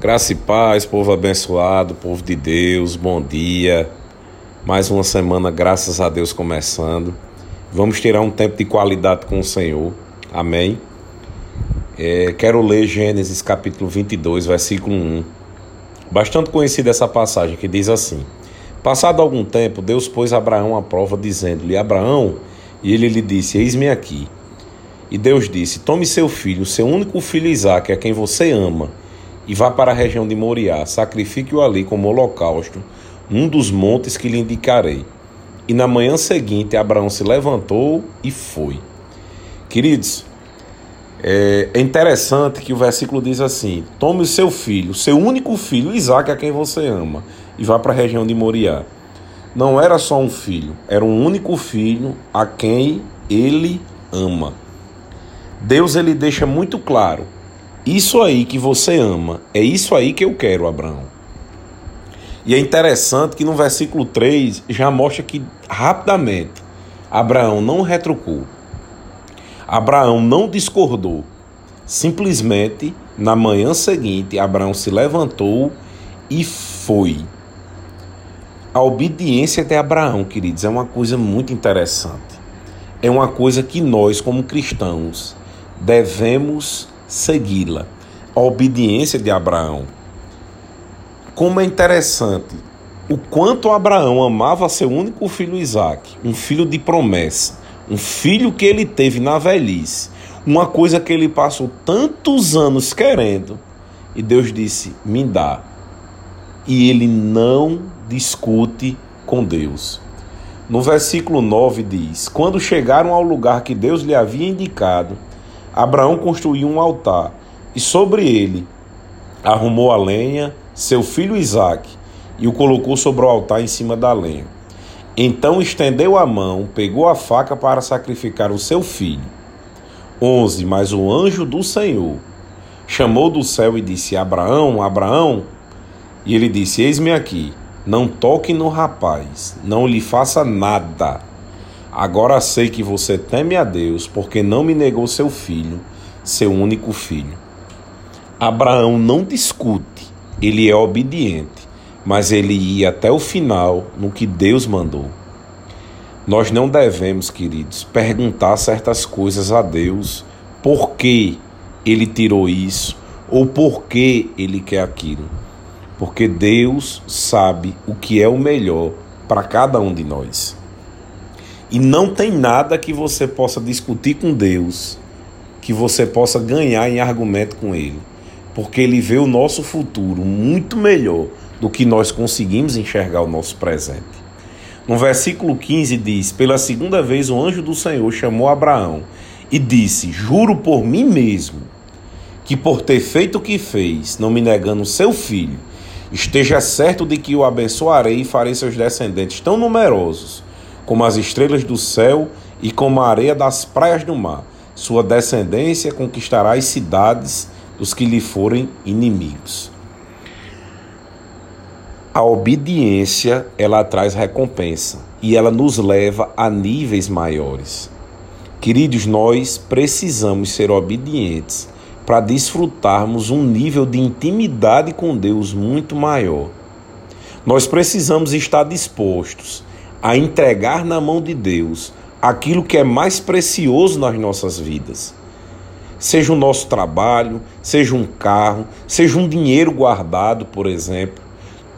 [0.00, 3.90] Graça e paz, povo abençoado, povo de Deus, bom dia.
[4.64, 7.12] Mais uma semana, graças a Deus, começando.
[7.72, 9.92] Vamos tirar um tempo de qualidade com o Senhor.
[10.32, 10.78] Amém.
[11.98, 15.24] É, quero ler Gênesis capítulo 22, versículo 1.
[16.12, 18.24] Bastante conhecida essa passagem que diz assim:
[18.84, 22.36] Passado algum tempo, Deus pôs Abraão à prova, dizendo-lhe: Abraão,
[22.84, 24.28] e ele lhe disse: Eis-me aqui.
[25.10, 28.90] E Deus disse: Tome seu filho, seu único filho Isaque, a quem você ama
[29.48, 32.84] e vá para a região de Moriá, sacrifique-o ali como holocausto,
[33.30, 35.06] num dos montes que lhe indicarei.
[35.66, 38.78] E na manhã seguinte, Abraão se levantou e foi.
[39.68, 40.24] Queridos,
[41.22, 45.94] é, é interessante que o versículo diz assim: Tome o seu filho, seu único filho,
[45.94, 47.24] Isaac, a quem você ama,
[47.58, 48.82] e vá para a região de Moriá.
[49.56, 53.80] Não era só um filho, era um único filho a quem ele
[54.12, 54.52] ama.
[55.60, 57.24] Deus ele deixa muito claro
[57.96, 61.04] isso aí que você ama, é isso aí que eu quero, Abraão.
[62.44, 66.62] E é interessante que no versículo 3 já mostra que rapidamente
[67.10, 68.42] Abraão não retrucou.
[69.66, 71.24] Abraão não discordou.
[71.86, 75.72] Simplesmente, na manhã seguinte, Abraão se levantou
[76.28, 77.18] e foi.
[78.72, 82.38] A obediência de Abraão, queridos, é uma coisa muito interessante.
[83.02, 85.34] É uma coisa que nós, como cristãos,
[85.80, 87.86] devemos segui-la.
[88.36, 89.86] A obediência de Abraão.
[91.34, 92.54] Como é interessante
[93.10, 97.58] o quanto Abraão amava seu único filho Isaac, um filho de promessa,
[97.90, 100.10] um filho que ele teve na velhice,
[100.46, 103.58] uma coisa que ele passou tantos anos querendo,
[104.14, 105.62] e Deus disse: Me dá.
[106.66, 110.02] E ele não discute com Deus.
[110.68, 115.16] No versículo 9 diz: Quando chegaram ao lugar que Deus lhe havia indicado,
[115.78, 117.32] Abraão construiu um altar
[117.72, 118.66] e sobre ele
[119.44, 121.96] arrumou a lenha, seu filho Isaque,
[122.36, 124.44] e o colocou sobre o altar em cima da lenha.
[125.16, 129.22] Então estendeu a mão, pegou a faca para sacrificar o seu filho.
[130.20, 130.64] 11.
[130.64, 132.16] Mas o anjo do Senhor
[132.84, 135.44] chamou do céu e disse: Abraão, Abraão.
[136.26, 137.52] E ele disse: Eis-me aqui.
[137.86, 141.27] Não toque no rapaz, não lhe faça nada.
[141.92, 145.80] Agora sei que você teme a Deus, porque não me negou seu filho,
[146.22, 147.36] seu único filho.
[148.38, 150.06] Abraão não discute,
[150.40, 151.66] ele é obediente,
[152.04, 155.06] mas ele ia até o final no que Deus mandou.
[156.26, 160.24] Nós não devemos, queridos, perguntar certas coisas a Deus,
[160.62, 161.38] por que
[161.86, 162.96] ele tirou isso
[163.30, 165.24] ou por que ele quer aquilo.
[165.98, 168.92] Porque Deus sabe o que é o melhor
[169.26, 170.56] para cada um de nós.
[171.70, 174.98] E não tem nada que você possa discutir com Deus,
[175.60, 177.98] que você possa ganhar em argumento com Ele,
[178.54, 181.26] porque Ele vê o nosso futuro muito melhor
[181.60, 184.00] do que nós conseguimos enxergar o nosso presente.
[184.86, 189.02] No versículo 15 diz: Pela segunda vez o anjo do Senhor chamou Abraão
[189.52, 191.60] e disse: Juro por mim mesmo
[192.46, 195.58] que por ter feito o que fez, não me negando seu filho,
[196.10, 200.42] esteja certo de que o abençoarei e farei seus descendentes tão numerosos
[200.88, 202.28] como as estrelas do céu
[202.62, 204.42] e como a areia das praias do mar.
[204.74, 209.70] Sua descendência conquistará as cidades dos que lhe forem inimigos.
[212.14, 217.90] A obediência, ela traz recompensa e ela nos leva a níveis maiores.
[218.58, 221.68] Queridos, nós precisamos ser obedientes
[222.06, 226.48] para desfrutarmos um nível de intimidade com Deus muito maior.
[227.44, 229.67] Nós precisamos estar dispostos
[230.02, 235.14] a entregar na mão de Deus aquilo que é mais precioso nas nossas vidas.
[235.98, 241.22] Seja o nosso trabalho, seja um carro, seja um dinheiro guardado, por exemplo,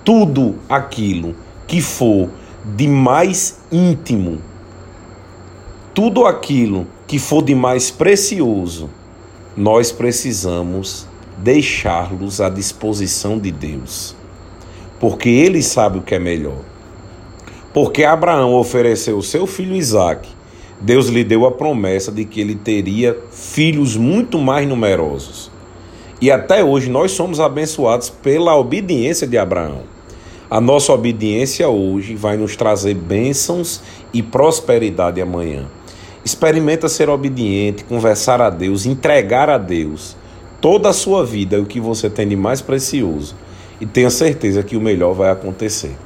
[0.04, 1.34] tudo aquilo
[1.66, 2.28] que for
[2.76, 4.38] de mais íntimo,
[5.94, 8.90] tudo aquilo que for de mais precioso,
[9.56, 11.06] nós precisamos
[11.38, 14.14] deixá-los à disposição de Deus,
[14.98, 16.58] porque Ele sabe o que é melhor.
[17.72, 20.30] Porque Abraão ofereceu seu filho Isaque,
[20.80, 25.50] Deus lhe deu a promessa de que ele teria filhos muito mais numerosos.
[26.20, 29.82] E até hoje nós somos abençoados pela obediência de Abraão.
[30.50, 33.80] A nossa obediência hoje vai nos trazer bênçãos
[34.12, 35.66] e prosperidade amanhã.
[36.24, 40.16] Experimenta ser obediente, conversar a Deus, entregar a Deus
[40.60, 43.34] toda a sua vida, é o que você tem de mais precioso.
[43.80, 45.96] E tenha certeza que o melhor vai acontecer.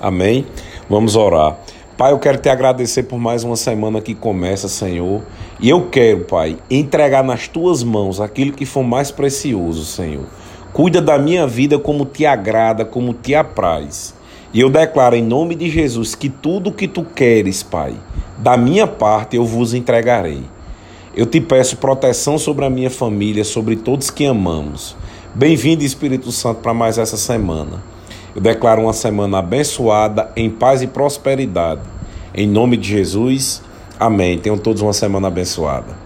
[0.00, 0.46] Amém?
[0.88, 1.56] Vamos orar.
[1.96, 5.22] Pai, eu quero te agradecer por mais uma semana que começa, Senhor.
[5.58, 10.26] E eu quero, Pai, entregar nas tuas mãos aquilo que for mais precioso, Senhor.
[10.72, 14.14] Cuida da minha vida como te agrada, como te apraz.
[14.54, 17.94] E eu declaro em nome de Jesus que tudo que tu queres, Pai,
[18.38, 20.42] da minha parte eu vos entregarei.
[21.16, 24.94] Eu te peço proteção sobre a minha família, sobre todos que amamos.
[25.34, 27.95] Bem-vindo, Espírito Santo, para mais essa semana.
[28.36, 31.80] Eu declaro uma semana abençoada, em paz e prosperidade.
[32.34, 33.62] Em nome de Jesus,
[33.98, 34.36] amém.
[34.36, 36.05] Tenham todos uma semana abençoada.